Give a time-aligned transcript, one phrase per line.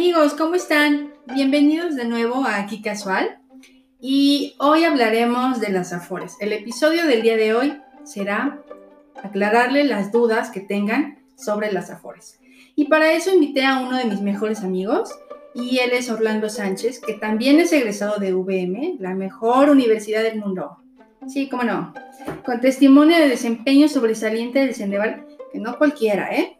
[0.00, 1.12] Amigos, ¿cómo están?
[1.26, 3.38] Bienvenidos de nuevo a Aquí Casual.
[4.00, 6.38] Y hoy hablaremos de las afores.
[6.40, 8.62] El episodio del día de hoy será
[9.22, 12.40] aclararle las dudas que tengan sobre las afores.
[12.76, 15.10] Y para eso invité a uno de mis mejores amigos,
[15.54, 20.40] y él es Orlando Sánchez, que también es egresado de VM, la mejor universidad del
[20.40, 20.78] mundo.
[21.26, 21.92] Sí, cómo no.
[22.46, 26.56] Con testimonio de desempeño sobresaliente del Cendeval, que no cualquiera, ¿eh?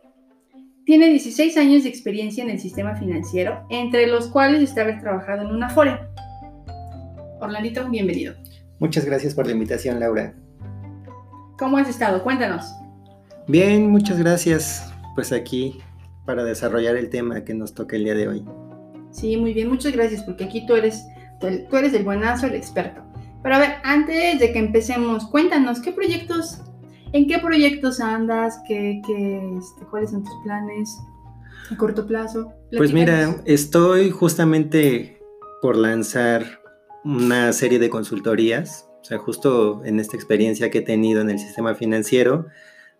[0.90, 5.42] Tiene 16 años de experiencia en el sistema financiero, entre los cuales está haber trabajado
[5.42, 6.00] en una Afore.
[7.40, 8.34] Orlandito, bienvenido.
[8.80, 10.34] Muchas gracias por la invitación, Laura.
[11.60, 12.24] ¿Cómo has estado?
[12.24, 12.64] Cuéntanos.
[13.46, 14.92] Bien, muchas gracias.
[15.14, 15.78] Pues aquí
[16.26, 18.44] para desarrollar el tema que nos toca el día de hoy.
[19.12, 21.06] Sí, muy bien, muchas gracias, porque aquí tú eres,
[21.38, 23.00] tú eres el buenazo, el experto.
[23.44, 26.62] Pero a ver, antes de que empecemos, cuéntanos, ¿qué proyectos,
[27.12, 28.60] en qué proyectos andas?
[28.66, 30.98] ¿Qué, qué, este, ¿Cuáles son tus planes
[31.70, 32.52] a corto plazo?
[32.76, 35.20] Pues mira, estoy justamente
[35.62, 36.60] por lanzar
[37.04, 41.38] una serie de consultorías, o sea, justo en esta experiencia que he tenido en el
[41.38, 42.46] sistema financiero,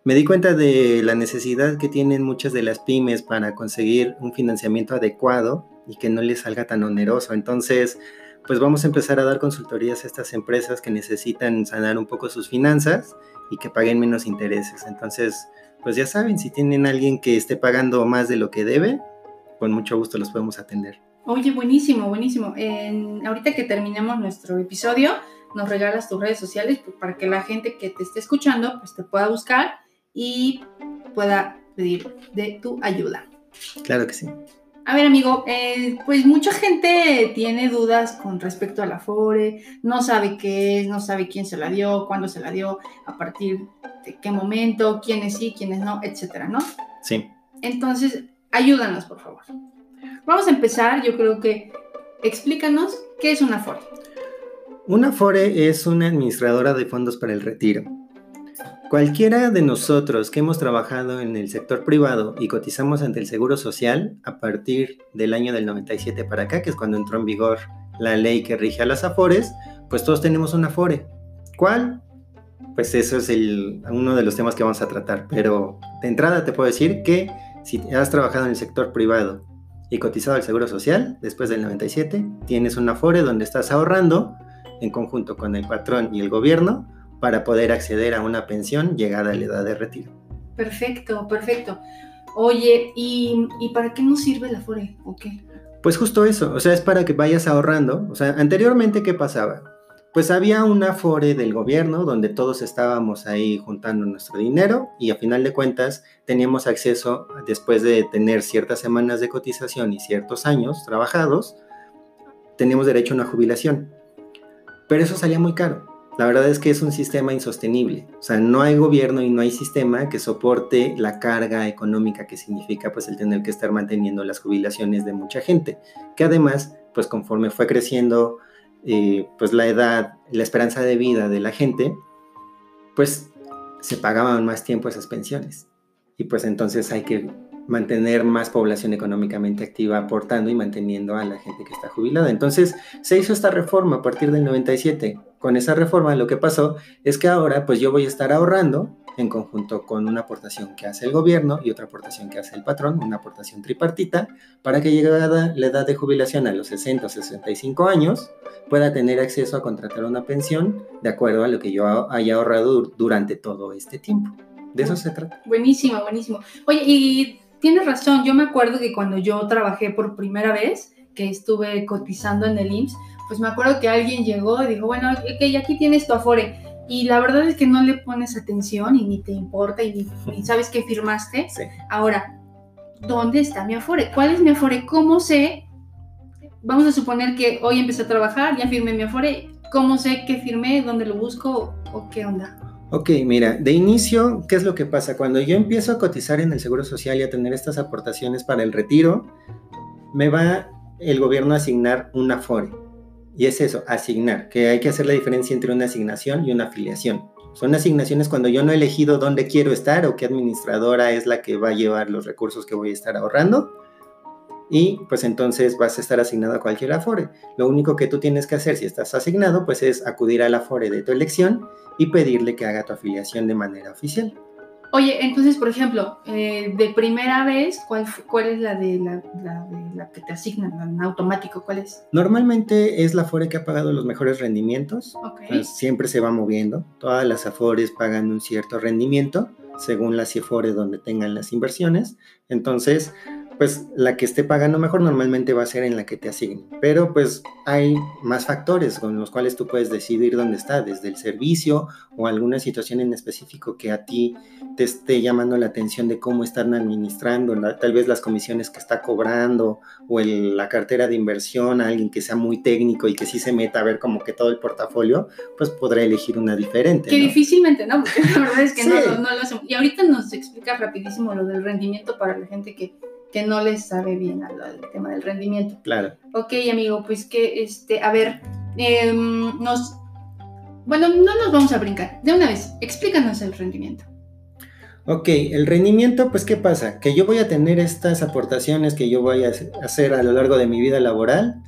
[0.03, 4.33] me di cuenta de la necesidad que tienen muchas de las pymes para conseguir un
[4.33, 7.33] financiamiento adecuado y que no les salga tan oneroso.
[7.33, 7.99] Entonces,
[8.47, 12.29] pues vamos a empezar a dar consultorías a estas empresas que necesitan sanar un poco
[12.29, 13.15] sus finanzas
[13.51, 14.85] y que paguen menos intereses.
[14.87, 15.47] Entonces,
[15.83, 18.99] pues ya saben, si tienen alguien que esté pagando más de lo que debe,
[19.59, 20.99] con mucho gusto los podemos atender.
[21.25, 22.55] Oye, buenísimo, buenísimo.
[23.25, 25.11] ahorita que terminemos nuestro episodio,
[25.53, 28.95] nos regalas tus redes sociales pues, para que la gente que te esté escuchando pues
[28.95, 29.81] te pueda buscar
[30.13, 30.63] y
[31.13, 33.27] pueda pedir de tu ayuda.
[33.83, 34.29] Claro que sí.
[34.85, 40.01] A ver, amigo, eh, pues mucha gente tiene dudas con respecto a la FORE, no
[40.01, 43.67] sabe qué es, no sabe quién se la dio, cuándo se la dio, a partir
[44.05, 46.59] de qué momento, quiénes sí, quiénes no, etcétera, ¿no?
[47.03, 47.29] Sí.
[47.61, 49.43] Entonces, ayúdanos, por favor.
[50.25, 51.71] Vamos a empezar, yo creo que
[52.23, 53.79] explícanos qué es una FORE.
[54.87, 57.83] Una FORE es una administradora de fondos para el retiro.
[58.91, 63.55] Cualquiera de nosotros que hemos trabajado en el sector privado y cotizamos ante el Seguro
[63.55, 67.59] Social a partir del año del 97 para acá, que es cuando entró en vigor
[68.01, 69.53] la ley que rige a las AFORES,
[69.89, 71.07] pues todos tenemos una AFORE.
[71.55, 72.03] ¿Cuál?
[72.75, 73.31] Pues eso es
[73.89, 75.25] uno de los temas que vamos a tratar.
[75.29, 77.31] Pero de entrada te puedo decir que
[77.63, 79.45] si has trabajado en el sector privado
[79.89, 84.33] y cotizado al Seguro Social después del 97, tienes una AFORE donde estás ahorrando
[84.81, 86.89] en conjunto con el patrón y el gobierno
[87.21, 90.11] para poder acceder a una pensión llegada a la edad de retiro.
[90.57, 91.79] Perfecto, perfecto.
[92.35, 95.45] Oye, ¿y, para qué nos sirve la FORE o qué?
[95.83, 98.07] Pues justo eso, o sea, es para que vayas ahorrando.
[98.09, 99.63] O sea, anteriormente, ¿qué pasaba?
[100.13, 105.15] Pues había una FORE del gobierno donde todos estábamos ahí juntando nuestro dinero y a
[105.15, 110.83] final de cuentas teníamos acceso, después de tener ciertas semanas de cotización y ciertos años
[110.85, 111.55] trabajados,
[112.57, 113.93] teníamos derecho a una jubilación.
[114.89, 115.90] Pero eso salía muy caro.
[116.17, 118.05] La verdad es que es un sistema insostenible.
[118.19, 122.37] O sea, no hay gobierno y no hay sistema que soporte la carga económica que
[122.37, 125.77] significa pues el tener que estar manteniendo las jubilaciones de mucha gente.
[126.15, 128.39] Que además, pues conforme fue creciendo
[128.83, 131.93] eh, pues la edad, la esperanza de vida de la gente,
[132.95, 133.29] pues
[133.79, 135.67] se pagaban más tiempo esas pensiones.
[136.17, 137.31] Y pues entonces hay que
[137.67, 142.29] mantener más población económicamente activa aportando y manteniendo a la gente que está jubilada.
[142.29, 145.19] Entonces se hizo esta reforma a partir del 97.
[145.39, 148.95] Con esa reforma lo que pasó es que ahora pues yo voy a estar ahorrando
[149.17, 152.63] en conjunto con una aportación que hace el gobierno y otra aportación que hace el
[152.63, 154.27] patrón, una aportación tripartita,
[154.61, 158.31] para que llegada la edad de jubilación a los 60 o 65 años
[158.69, 162.81] pueda tener acceso a contratar una pensión de acuerdo a lo que yo haya ahorrado
[162.81, 164.31] durante todo este tiempo.
[164.73, 165.41] De eso se trata.
[165.45, 166.39] Buenísimo, buenísimo.
[166.65, 171.29] Oye, y tienes razón, yo me acuerdo que cuando yo trabajé por primera vez, que
[171.29, 175.55] estuve cotizando en el IMSS, pues me acuerdo que alguien llegó y dijo, bueno, ok,
[175.57, 176.61] aquí tienes tu Afore.
[176.89, 180.43] Y la verdad es que no le pones atención y ni te importa y ni,
[180.43, 181.47] sabes que firmaste.
[181.89, 182.37] Ahora,
[183.01, 184.11] ¿dónde está mi Afore?
[184.13, 184.85] ¿Cuál es mi Afore?
[184.85, 185.65] ¿Cómo sé?
[186.63, 189.49] Vamos a suponer que hoy empecé a trabajar, ya firmé mi Afore.
[189.71, 190.81] ¿Cómo sé que firmé?
[190.81, 191.73] ¿Dónde lo busco?
[191.93, 192.57] ¿O qué onda?
[192.93, 195.15] Ok, mira, de inicio, ¿qué es lo que pasa?
[195.15, 198.63] Cuando yo empiezo a cotizar en el Seguro Social y a tener estas aportaciones para
[198.63, 199.27] el retiro,
[200.13, 202.69] me va el gobierno a asignar una FORE.
[203.37, 206.65] Y es eso, asignar, que hay que hacer la diferencia entre una asignación y una
[206.65, 207.29] afiliación.
[207.53, 211.41] Son asignaciones cuando yo no he elegido dónde quiero estar o qué administradora es la
[211.41, 213.71] que va a llevar los recursos que voy a estar ahorrando
[214.71, 217.29] y pues entonces vas a estar asignado a cualquier Afore.
[217.57, 220.89] Lo único que tú tienes que hacer si estás asignado pues es acudir al Afore
[220.89, 224.33] de tu elección y pedirle que haga tu afiliación de manera oficial.
[224.93, 229.65] Oye, entonces, por ejemplo, eh, de primera vez, ¿cuál, cuál es la de la, la,
[229.69, 231.63] de la que te asignan en automático?
[231.63, 232.03] ¿Cuál es?
[232.11, 235.15] Normalmente es la Afore que ha pagado los mejores rendimientos.
[235.47, 236.85] Pues, siempre se va moviendo.
[236.99, 242.17] Todas las Afores pagan un cierto rendimiento según las Afores donde tengan las inversiones.
[242.49, 243.13] Entonces,
[243.61, 246.65] pues la que esté pagando mejor normalmente va a ser en la que te asignen.
[246.81, 247.93] Pero pues hay
[248.23, 251.87] más factores con los cuales tú puedes decidir dónde está, desde el servicio
[252.17, 254.33] o alguna situación en específico que a ti
[254.77, 258.79] te esté llamando la atención de cómo están administrando, la- tal vez las comisiones que
[258.79, 263.13] está cobrando o el- la cartera de inversión, a alguien que sea muy técnico y
[263.13, 266.55] que sí se meta a ver como que todo el portafolio, pues podrá elegir una
[266.55, 267.11] diferente.
[267.11, 267.25] Que ¿no?
[267.25, 268.03] difícilmente, ¿no?
[268.03, 269.65] Porque la verdad es que no, lo- no lo hacemos.
[269.67, 272.95] Y ahorita nos explica rapidísimo lo del rendimiento para la gente que,
[273.31, 275.79] que no les sabe bien al, al tema del rendimiento.
[275.83, 276.13] Claro.
[276.33, 278.41] Ok, amigo, pues que, este, a ver,
[278.77, 279.95] em, nos...
[280.85, 282.19] Bueno, no nos vamos a brincar.
[282.23, 284.03] De una vez, explícanos el rendimiento.
[285.05, 286.99] Ok, el rendimiento, pues ¿qué pasa?
[286.99, 289.51] Que yo voy a tener estas aportaciones que yo voy a
[289.83, 291.63] hacer a lo largo de mi vida laboral,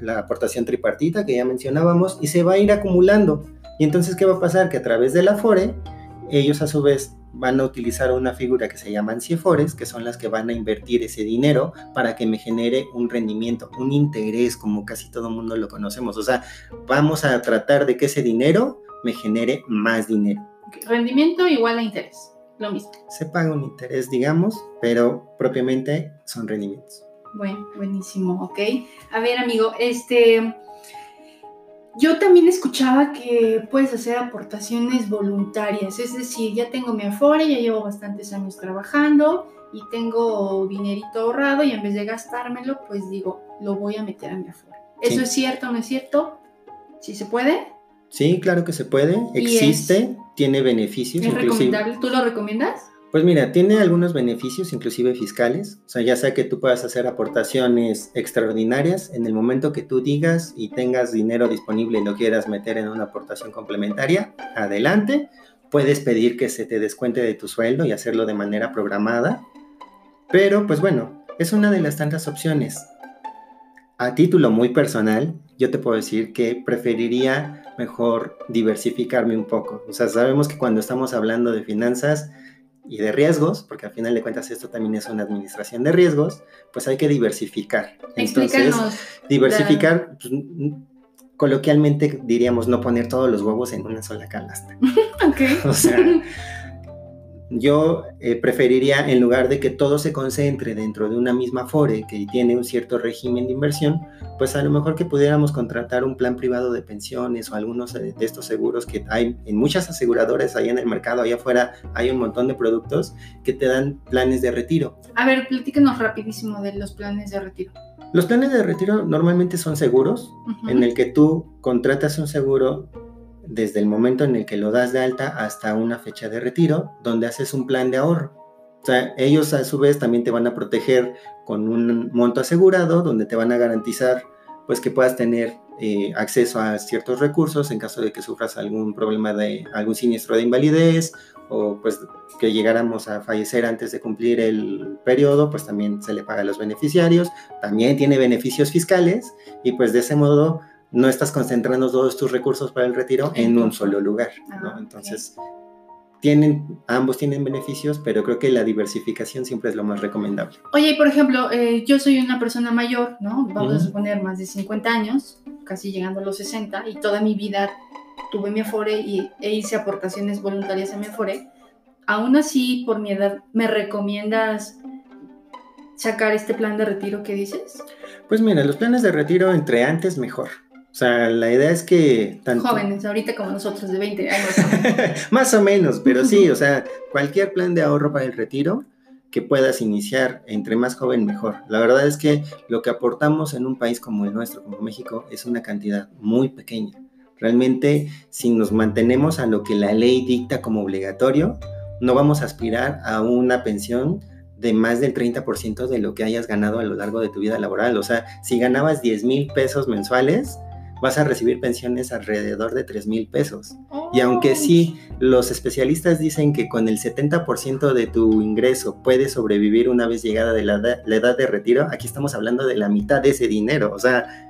[0.00, 3.44] la aportación tripartita que ya mencionábamos, y se va a ir acumulando.
[3.80, 4.68] Y entonces, ¿qué va a pasar?
[4.68, 5.74] Que a través de la FORE,
[6.30, 10.04] ellos a su vez van a utilizar una figura que se llaman CIEFORES, que son
[10.04, 14.56] las que van a invertir ese dinero para que me genere un rendimiento, un interés,
[14.56, 16.16] como casi todo el mundo lo conocemos.
[16.16, 16.42] O sea,
[16.86, 20.40] vamos a tratar de que ese dinero me genere más dinero.
[20.86, 22.16] Rendimiento igual a interés,
[22.58, 22.90] lo mismo.
[23.08, 27.04] Se paga un interés, digamos, pero propiamente son rendimientos.
[27.34, 28.58] Bueno, buenísimo, ok.
[29.12, 30.54] A ver, amigo, este.
[31.98, 37.58] Yo también escuchaba que puedes hacer aportaciones voluntarias, es decir, ya tengo mi Afore, ya
[37.58, 43.42] llevo bastantes años trabajando y tengo dinerito ahorrado y en vez de gastármelo, pues digo,
[43.60, 44.76] lo voy a meter a mi Afore.
[45.02, 46.38] ¿Eso es cierto o no es cierto?
[47.00, 47.66] ¿Sí se puede?
[48.10, 51.52] Sí, claro que se puede, existe, tiene beneficios, ¿Es inclusive.
[51.52, 51.98] recomendable?
[52.00, 52.88] ¿Tú lo recomiendas?
[53.10, 55.80] Pues mira, tiene algunos beneficios, inclusive fiscales.
[55.86, 60.02] O sea, ya sea que tú puedas hacer aportaciones extraordinarias en el momento que tú
[60.02, 65.30] digas y tengas dinero disponible y lo quieras meter en una aportación complementaria, adelante.
[65.70, 69.42] Puedes pedir que se te descuente de tu sueldo y hacerlo de manera programada.
[70.30, 72.76] Pero, pues bueno, es una de las tantas opciones.
[73.96, 79.82] A título muy personal, yo te puedo decir que preferiría mejor diversificarme un poco.
[79.88, 82.30] O sea, sabemos que cuando estamos hablando de finanzas,
[82.88, 86.42] y de riesgos, porque al final de cuentas esto también es una administración de riesgos,
[86.72, 87.98] pues hay que diversificar.
[88.16, 88.74] Entonces,
[89.28, 90.32] diversificar, pues,
[91.36, 94.76] coloquialmente diríamos no poner todos los huevos en una sola canasta.
[95.26, 95.40] Ok.
[95.64, 95.98] O sea,
[97.50, 102.04] yo eh, preferiría, en lugar de que todo se concentre dentro de una misma FORE
[102.08, 104.00] que tiene un cierto régimen de inversión,
[104.38, 108.14] pues a lo mejor que pudiéramos contratar un plan privado de pensiones o algunos eh,
[108.16, 112.10] de estos seguros que hay en muchas aseguradoras ahí en el mercado, allá afuera hay
[112.10, 113.14] un montón de productos
[113.44, 115.00] que te dan planes de retiro.
[115.14, 117.72] A ver, platícanos rapidísimo de los planes de retiro.
[118.12, 120.32] Los planes de retiro normalmente son seguros,
[120.66, 122.88] en el que tú contratas un seguro
[123.48, 126.92] desde el momento en el que lo das de alta hasta una fecha de retiro,
[127.02, 128.34] donde haces un plan de ahorro.
[128.82, 131.14] O sea, ellos a su vez también te van a proteger
[131.44, 134.22] con un monto asegurado, donde te van a garantizar
[134.66, 138.94] pues que puedas tener eh, acceso a ciertos recursos en caso de que sufras algún
[138.94, 141.12] problema de algún siniestro de invalidez
[141.48, 142.00] o pues
[142.38, 146.44] que llegáramos a fallecer antes de cumplir el periodo, pues también se le paga a
[146.44, 147.30] los beneficiarios,
[147.62, 149.32] también tiene beneficios fiscales
[149.64, 153.58] y pues de ese modo no estás concentrando todos tus recursos para el retiro en
[153.58, 154.30] un solo lugar,
[154.62, 154.70] ¿no?
[154.70, 154.76] Ah.
[154.78, 155.36] Entonces,
[156.20, 160.58] tienen, ambos tienen beneficios, pero creo que la diversificación siempre es lo más recomendable.
[160.72, 163.46] Oye, y por ejemplo, eh, yo soy una persona mayor, ¿no?
[163.52, 167.34] Vamos a suponer más de 50 años, casi llegando a los 60, y toda mi
[167.34, 167.70] vida
[168.32, 171.48] tuve mi Afore y, e hice aportaciones voluntarias a mi Afore.
[172.06, 174.78] Aún así, por mi edad, ¿me recomiendas
[175.96, 177.82] sacar este plan de retiro que dices?
[178.28, 180.48] Pues mira, los planes de retiro entre antes mejor.
[180.98, 182.66] O sea, la idea es que tanto...
[182.66, 184.50] Jóvenes, ahorita como nosotros de 20 años.
[185.30, 188.82] Más o menos, pero sí, o sea, cualquier plan de ahorro para el retiro
[189.30, 191.58] que puedas iniciar entre más joven mejor.
[191.68, 195.24] La verdad es que lo que aportamos en un país como el nuestro, como México,
[195.30, 196.98] es una cantidad muy pequeña.
[197.38, 201.60] Realmente, si nos mantenemos a lo que la ley dicta como obligatorio,
[202.00, 204.18] no vamos a aspirar a una pensión
[204.56, 207.56] de más del 30% de lo que hayas ganado a lo largo de tu vida
[207.60, 207.96] laboral.
[207.96, 210.58] O sea, si ganabas 10 mil pesos mensuales,
[211.00, 213.76] vas a recibir pensiones alrededor de 3 mil pesos.
[214.12, 219.88] Y aunque sí, los especialistas dicen que con el 70% de tu ingreso puedes sobrevivir
[219.88, 223.20] una vez llegada de la, la edad de retiro, aquí estamos hablando de la mitad
[223.22, 223.92] de ese dinero.
[223.92, 224.48] O sea,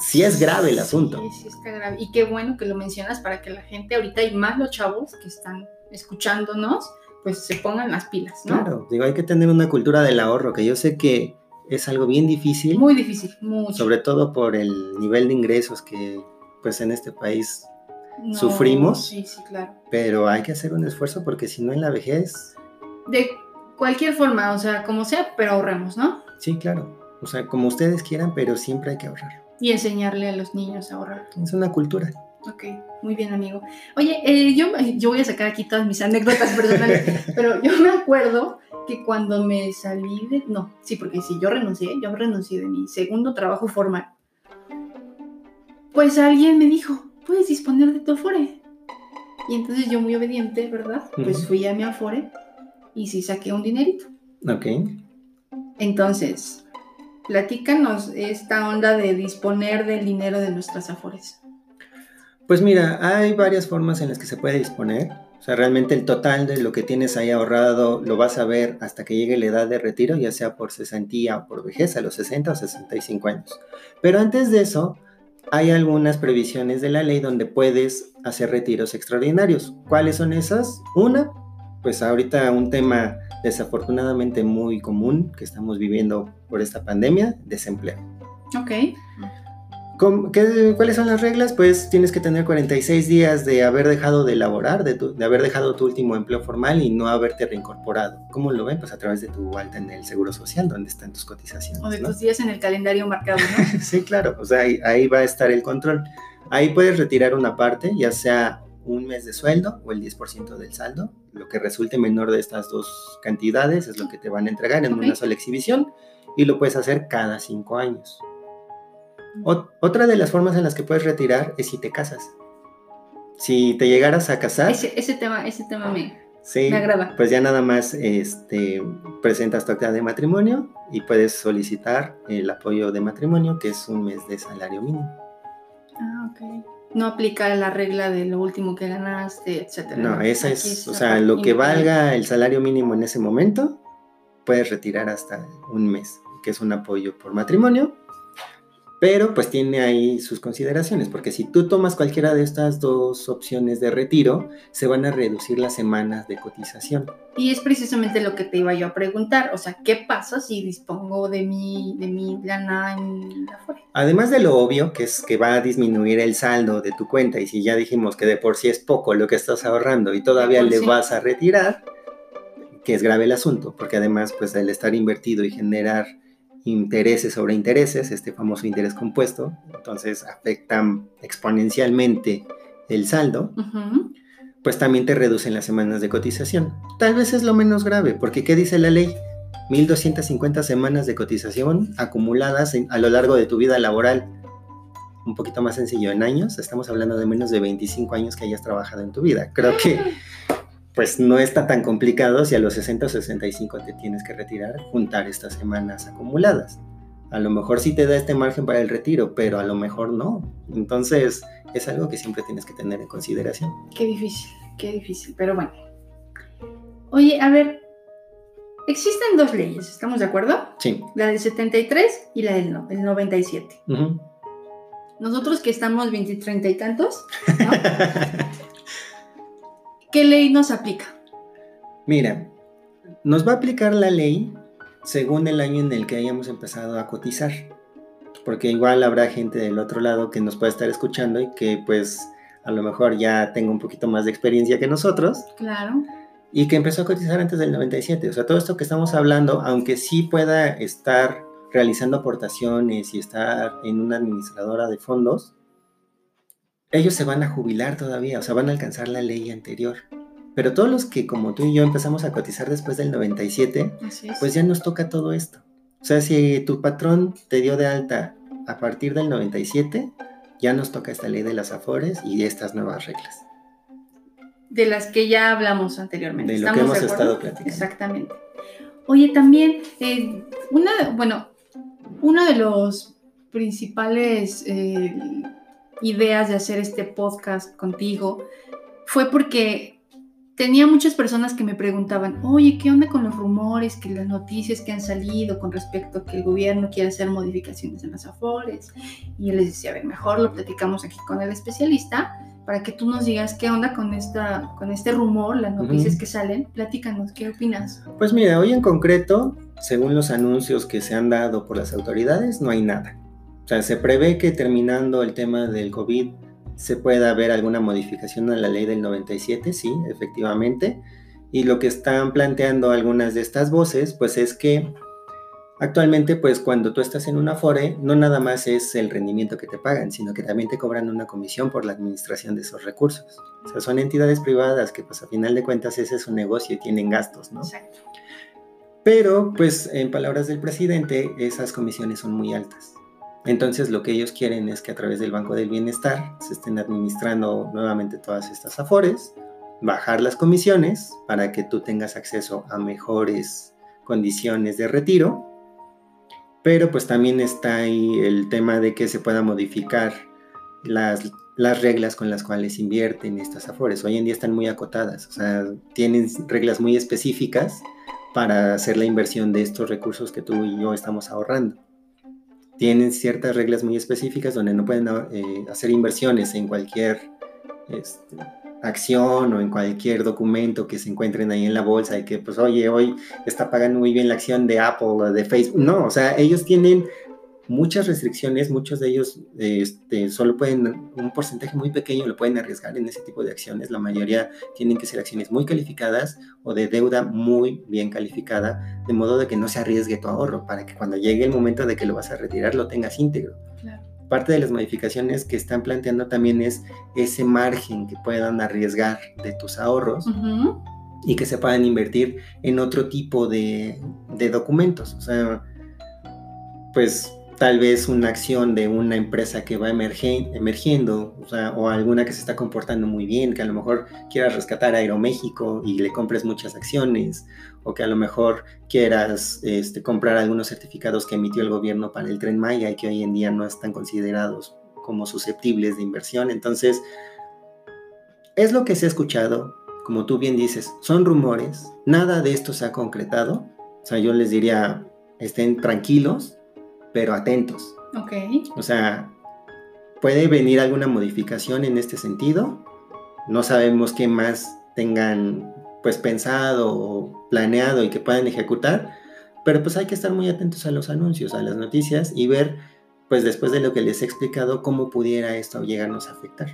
[0.00, 1.18] sí es grave el asunto.
[1.18, 1.96] Sí, sí está grave.
[2.00, 5.12] Y qué bueno que lo mencionas para que la gente, ahorita y más los chavos
[5.20, 6.90] que están escuchándonos,
[7.22, 8.54] pues se pongan las pilas, ¿no?
[8.54, 11.36] Claro, digo, hay que tener una cultura del ahorro, que yo sé que
[11.68, 12.78] es algo bien difícil.
[12.78, 13.72] Muy difícil, mucho.
[13.72, 16.20] Sobre todo por el nivel de ingresos que
[16.62, 17.66] pues en este país
[18.32, 19.06] sufrimos.
[19.06, 19.74] Sí, sí, claro.
[19.90, 22.54] Pero hay que hacer un esfuerzo porque si no en la vejez...
[23.08, 23.30] De
[23.76, 26.22] cualquier forma, o sea, como sea, pero ahorremos, ¿no?
[26.38, 26.98] Sí, claro.
[27.22, 29.44] O sea, como ustedes quieran, pero siempre hay que ahorrar.
[29.60, 31.28] Y enseñarle a los niños a ahorrar.
[31.42, 32.10] Es una cultura.
[32.48, 32.64] Ok,
[33.02, 33.60] muy bien, amigo.
[33.96, 37.90] Oye, eh, yo, yo voy a sacar aquí todas mis anécdotas personales, pero yo me
[37.90, 40.44] acuerdo que cuando me salí de...
[40.46, 44.10] No, sí, porque si yo renuncié, yo renuncié de mi segundo trabajo formal.
[45.92, 48.60] Pues alguien me dijo, puedes disponer de tu Afore.
[49.48, 51.10] Y entonces yo muy obediente, ¿verdad?
[51.14, 52.30] Pues fui a mi Afore
[52.94, 54.06] y sí saqué un dinerito.
[54.48, 54.66] Ok.
[55.78, 56.66] Entonces,
[57.26, 61.40] platícanos esta onda de disponer del dinero de nuestras Afores.
[62.46, 65.10] Pues mira, hay varias formas en las que se puede disponer.
[65.38, 68.78] O sea, realmente el total de lo que tienes ahí ahorrado lo vas a ver
[68.80, 72.00] hasta que llegue la edad de retiro, ya sea por cesantía o por vejez, a
[72.00, 73.60] los 60 o 65 años.
[74.00, 74.96] Pero antes de eso,
[75.50, 79.74] hay algunas previsiones de la ley donde puedes hacer retiros extraordinarios.
[79.88, 80.80] ¿Cuáles son esas?
[80.94, 81.30] Una,
[81.82, 87.98] pues ahorita un tema desafortunadamente muy común que estamos viviendo por esta pandemia, desempleo.
[88.60, 88.70] Ok.
[89.98, 91.52] ¿Cuáles son las reglas?
[91.54, 95.74] Pues tienes que tener 46 días de haber dejado de laborar, de, de, haber dejado
[95.74, 98.18] tu último empleo formal y no haberte reincorporado.
[98.30, 98.78] ¿Cómo lo ven?
[98.78, 101.82] Pues a través de tu alta en el Seguro Social, donde están tus cotizaciones.
[101.82, 103.80] O de tus días en el calendario marcado, ¿no?
[103.80, 104.36] sí, claro.
[104.38, 106.04] O sea, ahí, ahí, va a estar el control.
[106.50, 110.72] Ahí puedes retirar una parte, ya sea un mes de sueldo o el 10% del
[110.72, 111.12] saldo.
[111.32, 114.84] Lo que resulte menor de estas dos cantidades es lo que te van a entregar
[114.84, 115.06] en okay.
[115.06, 115.92] una sola exhibición
[116.36, 118.18] y lo puedes hacer cada cinco años.
[119.44, 122.30] Otra de las formas en las que puedes retirar es si te casas.
[123.38, 124.70] Si te llegaras a casar.
[124.70, 127.14] Ese, ese tema, ese tema me, sí, me agrada.
[127.16, 128.82] Pues ya nada más este,
[129.22, 134.04] presentas tu acta de matrimonio y puedes solicitar el apoyo de matrimonio, que es un
[134.04, 135.08] mes de salario mínimo.
[135.98, 136.64] Ah, ok.
[136.94, 139.96] No aplica la regla de lo último que ganaste, etcétera.
[139.96, 143.82] No, esa es, es, o sea, lo que valga el salario mínimo en ese momento,
[144.46, 148.05] puedes retirar hasta un mes, que es un apoyo por matrimonio
[148.98, 153.78] pero pues tiene ahí sus consideraciones, porque si tú tomas cualquiera de estas dos opciones
[153.78, 157.10] de retiro, se van a reducir las semanas de cotización.
[157.36, 160.62] Y es precisamente lo que te iba yo a preguntar, o sea, ¿qué pasa si
[160.64, 163.82] dispongo de mi, de mi lana en la fuera?
[163.92, 167.38] Además de lo obvio, que es que va a disminuir el saldo de tu cuenta,
[167.38, 170.22] y si ya dijimos que de por sí es poco lo que estás ahorrando y
[170.22, 170.86] todavía le sí.
[170.86, 171.84] vas a retirar,
[172.82, 176.06] que es grave el asunto, porque además pues al estar invertido y generar
[176.66, 182.44] intereses sobre intereses, este famoso interés compuesto, entonces afectan exponencialmente
[182.88, 184.12] el saldo, uh -huh.
[184.62, 186.74] pues también te reducen las semanas de cotización.
[186.98, 189.14] Tal vez es lo menos grave, porque ¿qué dice la ley?
[189.70, 194.28] 1.250 semanas de cotización acumuladas en, a lo largo de tu vida laboral.
[195.24, 198.62] Un poquito más sencillo, en años, estamos hablando de menos de 25 años que hayas
[198.62, 199.52] trabajado en tu vida.
[199.52, 199.98] Creo que
[200.96, 204.80] pues no está tan complicado si a los 60 o 65 te tienes que retirar,
[204.90, 206.80] juntar estas semanas acumuladas.
[207.30, 210.10] A lo mejor sí te da este margen para el retiro, pero a lo mejor
[210.10, 210.50] no.
[210.74, 211.42] Entonces
[211.74, 213.70] es algo que siempre tienes que tener en consideración.
[213.94, 215.70] Qué difícil, qué difícil, pero bueno.
[217.10, 217.82] Oye, a ver,
[218.88, 220.58] existen dos leyes, ¿estamos de acuerdo?
[220.78, 221.02] Sí.
[221.14, 223.82] La del 73 y la del, no, del 97.
[223.86, 224.20] Uh -huh.
[225.20, 227.26] Nosotros que estamos 20 y 30 y tantos,
[227.58, 227.70] ¿no?
[230.16, 231.04] ¿Qué ley nos aplica?
[232.06, 232.48] Mira,
[233.22, 234.50] nos va a aplicar la ley
[235.04, 237.52] según el año en el que hayamos empezado a cotizar.
[238.42, 242.26] Porque igual habrá gente del otro lado que nos pueda estar escuchando y que pues
[242.64, 245.44] a lo mejor ya tenga un poquito más de experiencia que nosotros.
[245.58, 246.02] Claro.
[246.50, 248.30] Y que empezó a cotizar antes del 97.
[248.30, 251.44] O sea, todo esto que estamos hablando, aunque sí pueda estar
[251.74, 255.55] realizando aportaciones y estar en una administradora de fondos,
[256.96, 259.96] ellos se van a jubilar todavía, o sea, van a alcanzar la ley anterior.
[260.54, 263.92] Pero todos los que como tú y yo empezamos a cotizar después del 97,
[264.40, 265.60] pues ya nos toca todo esto.
[266.00, 268.34] O sea, si tu patrón te dio de alta
[268.66, 270.12] a partir del 97,
[270.60, 273.44] ya nos toca esta ley de las afores y estas nuevas reglas.
[274.70, 276.54] De las que ya hablamos anteriormente.
[276.54, 277.70] De lo que hemos estado platicando.
[277.70, 278.34] Exactamente.
[279.06, 281.48] Oye, también, eh, una, bueno,
[282.22, 283.14] uno de los
[283.50, 284.64] principales...
[284.66, 285.14] Eh,
[286.02, 288.44] ideas de hacer este podcast contigo
[289.06, 289.96] fue porque
[290.56, 294.80] tenía muchas personas que me preguntaban, oye, ¿qué onda con los rumores, que las noticias
[294.80, 298.92] que han salido con respecto a que el gobierno quiere hacer modificaciones en las afores?
[299.38, 302.90] Y yo les decía, a ver, mejor lo platicamos aquí con el especialista para que
[302.90, 306.66] tú nos digas qué onda con, esta, con este rumor, las noticias que salen.
[306.72, 308.02] Platícanos, ¿qué opinas?
[308.18, 312.60] Pues mira, hoy en concreto, según los anuncios que se han dado por las autoridades,
[312.60, 313.16] no hay nada.
[313.66, 316.30] O sea, se prevé que terminando el tema del COVID
[316.76, 321.02] se pueda ver alguna modificación a la ley del 97, sí, efectivamente.
[321.50, 324.94] Y lo que están planteando algunas de estas voces, pues es que
[325.78, 329.66] Actualmente, pues cuando tú estás en una FORE, no nada más es el rendimiento que
[329.66, 333.38] te pagan, sino que también te cobran una comisión por la administración de esos recursos.
[333.62, 336.76] O sea, son entidades privadas que pues a final de cuentas ese es su negocio
[336.76, 337.60] y tienen gastos, ¿no?
[337.60, 337.98] Exacto.
[339.04, 342.94] Pero, pues en palabras del presidente, esas comisiones son muy altas.
[343.46, 346.78] Entonces lo que ellos quieren es que a través del Banco del Bienestar se estén
[346.78, 349.34] administrando nuevamente todas estas afores,
[349.82, 353.74] bajar las comisiones para que tú tengas acceso a mejores
[354.04, 355.56] condiciones de retiro
[356.66, 360.12] pero pues también está ahí el tema de que se pueda modificar
[360.82, 364.04] las, las reglas con las cuales invierten estas afores.
[364.04, 367.80] Hoy en día están muy acotadas, o sea, tienen reglas muy específicas
[368.34, 371.85] para hacer la inversión de estos recursos que tú y yo estamos ahorrando.
[372.78, 377.20] Tienen ciertas reglas muy específicas donde no pueden eh, hacer inversiones en cualquier
[377.88, 378.36] este,
[378.82, 382.58] acción o en cualquier documento que se encuentren ahí en la bolsa y que pues
[382.58, 383.16] oye, hoy
[383.46, 385.80] está pagando muy bien la acción de Apple o de Facebook.
[385.80, 387.06] No, o sea, ellos tienen
[387.68, 392.96] muchas restricciones, muchos de ellos este, solo pueden, un porcentaje muy pequeño lo pueden arriesgar
[392.96, 396.88] en ese tipo de acciones, la mayoría tienen que ser acciones muy calificadas o de
[396.88, 400.94] deuda muy bien calificada, de modo de que no se arriesgue tu ahorro, para que
[400.94, 403.56] cuando llegue el momento de que lo vas a retirar lo tengas íntegro.
[403.80, 406.82] Claro parte de las modificaciones que están planteando también es
[407.14, 410.26] ese margen que puedan arriesgar de tus ahorros
[411.26, 414.00] y que se puedan invertir en otro tipo de,
[414.36, 415.14] de documentos.
[415.14, 415.62] O sea,
[416.92, 421.34] pues tal vez una acción de una empresa que va emergiendo,
[421.76, 424.98] o, alguna que se está comportando muy bien, que a lo mejor quieras rescatar a
[424.98, 427.46] Aeroméxico y le compres muchas acciones,
[427.82, 432.28] o que a lo mejor quieras este, comprar algunos certificados que emitió el gobierno para
[432.28, 436.50] el tren Maya y que hoy en día no están considerados como susceptibles de inversión.
[436.50, 437.00] Entonces,
[438.56, 442.72] es lo que se ha escuchado, como tú bien dices, son rumores, nada de esto
[442.72, 443.66] se ha concretado,
[444.02, 445.06] o sea, yo les diría,
[445.38, 446.55] estén tranquilos,
[447.16, 447.96] pero atentos.
[448.14, 448.30] Ok.
[448.76, 449.32] O sea,
[450.20, 452.84] puede venir alguna modificación en este sentido.
[453.48, 459.14] No sabemos qué más tengan pues pensado o planeado y que puedan ejecutar,
[459.64, 462.76] pero pues hay que estar muy atentos a los anuncios, a las noticias y ver
[463.30, 466.68] pues después de lo que les he explicado cómo pudiera esto llegarnos a afectar.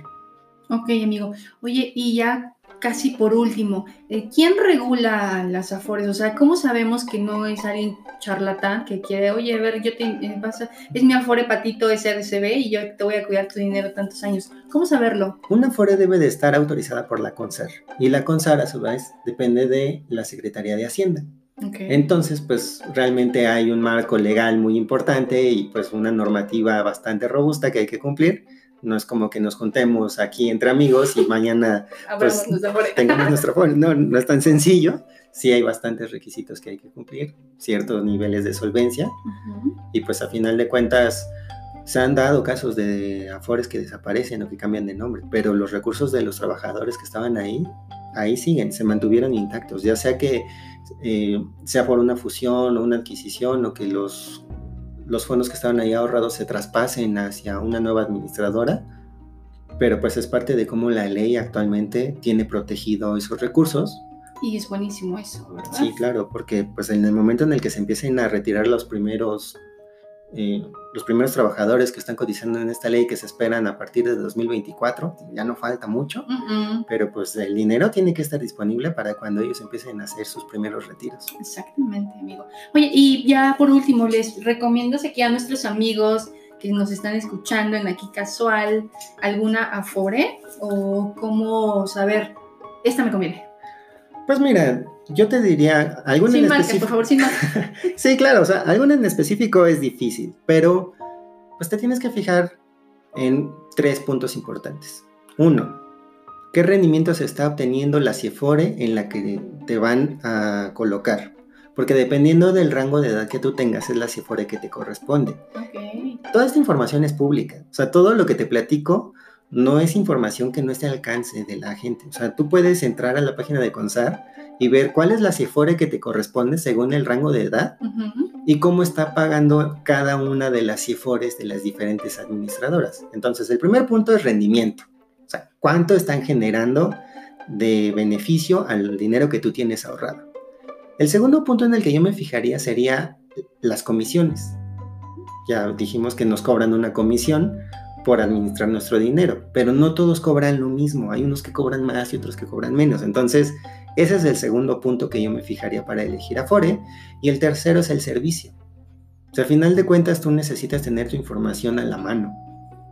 [0.69, 1.31] Ok, amigo.
[1.61, 6.05] Oye, y ya casi por último, eh, ¿quién regula las afores?
[6.09, 9.95] O sea, ¿cómo sabemos que no es alguien charlatán que quiere, oye, a ver, yo
[9.95, 13.57] te eh, pasa, es mi afore patito SRCB y yo te voy a cuidar tu
[13.57, 14.51] dinero tantos años?
[14.69, 15.39] ¿Cómo saberlo?
[15.49, 17.69] Una afore debe de estar autorizada por la CONSAR
[17.99, 21.23] y la CONSAR a su vez depende de la Secretaría de Hacienda.
[21.79, 27.71] Entonces, pues realmente hay un marco legal muy importante y pues una normativa bastante robusta
[27.71, 28.45] que hay que cumplir
[28.83, 31.87] no es como que nos juntemos aquí entre amigos y mañana
[32.19, 32.45] pues,
[32.95, 33.73] tengamos nuestra forma.
[33.75, 35.03] No, no es tan sencillo.
[35.31, 39.09] Sí hay bastantes requisitos que hay que cumplir, ciertos niveles de solvencia.
[39.91, 41.27] Y pues a final de cuentas
[41.85, 45.71] se han dado casos de afores que desaparecen o que cambian de nombre, pero los
[45.71, 47.67] recursos de los trabajadores que estaban ahí,
[48.15, 50.45] ahí siguen, se mantuvieron intactos, ya sea que
[51.01, 54.45] eh, sea por una fusión o una adquisición o que los
[55.05, 58.85] los fondos que estaban ahí ahorrados se traspasen hacia una nueva administradora,
[59.79, 63.97] pero pues es parte de cómo la ley actualmente tiene protegido esos recursos.
[64.41, 65.71] Y es buenísimo eso, ¿verdad?
[65.73, 68.85] Sí, claro, porque pues en el momento en el que se empiecen a retirar los
[68.85, 69.57] primeros
[70.35, 74.05] eh, los primeros trabajadores que están cotizando en esta ley que se esperan a partir
[74.05, 76.25] de 2024, ya no falta mucho,
[76.87, 80.43] pero pues el dinero tiene que estar disponible para cuando ellos empiecen a hacer sus
[80.45, 81.25] primeros retiros.
[81.39, 82.45] Exactamente, amigo.
[82.73, 87.75] Oye, y ya por último, les recomiendo aquí a nuestros amigos que nos están escuchando
[87.77, 88.89] en aquí casual,
[89.21, 92.35] alguna Afore o cómo saber,
[92.83, 93.52] esta me conviene.
[94.25, 96.79] Pues mira, yo te diría, alguna en específico.
[96.79, 97.21] por favor, sin
[97.95, 100.93] sí, claro, o sea, alguna en específico es difícil, pero
[101.57, 102.57] pues te tienes que fijar
[103.15, 105.03] en tres puntos importantes.
[105.37, 105.81] Uno,
[106.53, 111.33] ¿qué rendimiento se está obteniendo la CIEFORE en la que te van a colocar?
[111.75, 115.35] Porque dependiendo del rango de edad que tú tengas, es la CIEFORE que te corresponde.
[115.55, 116.19] Okay.
[116.31, 117.65] Toda esta información es pública.
[117.69, 119.12] O sea, todo lo que te platico
[119.53, 122.05] no es información que no esté al alcance de la gente.
[122.09, 124.25] O sea, tú puedes entrar a la página de CONSAR
[124.59, 127.77] y ver cuál es la CIFORE que te corresponde según el rango de edad
[128.45, 133.05] y cómo está pagando cada una de las CIFORES de las diferentes administradoras.
[133.13, 134.85] Entonces, el primer punto es rendimiento.
[135.25, 136.95] O sea, cuánto están generando
[137.47, 140.31] de beneficio al dinero que tú tienes ahorrado.
[140.97, 143.17] El segundo punto en el que yo me fijaría sería
[143.61, 144.53] las comisiones.
[145.47, 147.57] Ya dijimos que nos cobran una comisión
[148.03, 151.11] por administrar nuestro dinero, pero no todos cobran lo mismo.
[151.11, 153.01] Hay unos que cobran más y otros que cobran menos.
[153.01, 153.53] Entonces,
[153.95, 156.79] ese es el segundo punto que yo me fijaría para elegir Afore.
[157.21, 158.51] Y el tercero es el servicio.
[159.31, 162.33] O sea, al final de cuentas tú necesitas tener tu información a la mano.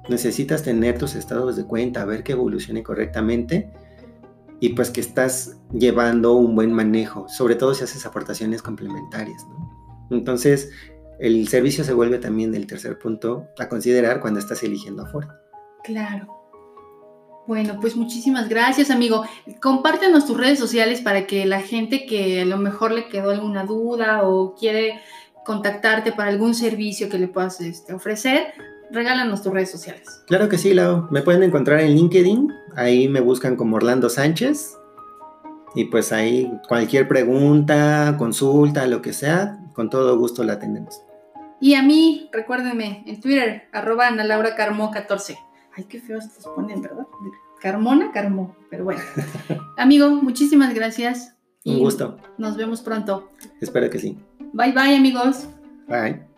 [0.10, 3.72] Necesitas tener tus estados de cuenta, ver que evolucione correctamente
[4.60, 9.46] y pues que estás llevando un buen manejo, sobre todo si haces aportaciones complementarias.
[10.12, 10.70] Entonces,
[11.22, 15.28] el servicio se vuelve también el tercer punto a considerar cuando estás eligiendo Afore.
[15.84, 16.28] Claro.
[17.48, 19.24] Bueno, pues muchísimas gracias, amigo.
[19.62, 23.66] Compártenos tus redes sociales para que la gente que a lo mejor le quedó alguna
[23.66, 25.00] duda o quiere
[25.46, 28.54] contactarte para algún servicio que le puedas este, ofrecer,
[28.92, 30.24] regálanos tus redes sociales.
[30.26, 31.08] Claro que sí, Lau.
[31.12, 32.52] Me pueden encontrar en LinkedIn.
[32.76, 34.76] Ahí me buscan como Orlando Sánchez.
[35.76, 41.02] Y pues ahí cualquier pregunta, consulta, lo que sea, con todo gusto la atendemos.
[41.62, 45.38] Y a mí, recuérdenme, en Twitter, arroba Ana Laura Carmo 14.
[45.78, 47.06] Ay, qué feos se ponen, ¿verdad?
[47.62, 48.56] Carmona, Carmo.
[48.72, 49.02] Pero bueno.
[49.78, 51.36] Amigo, muchísimas gracias.
[51.64, 52.18] Un gusto.
[52.40, 53.30] Nos vemos pronto.
[53.62, 54.18] Espero que sí.
[54.54, 55.48] Bye bye amigos.
[55.88, 56.31] Bye.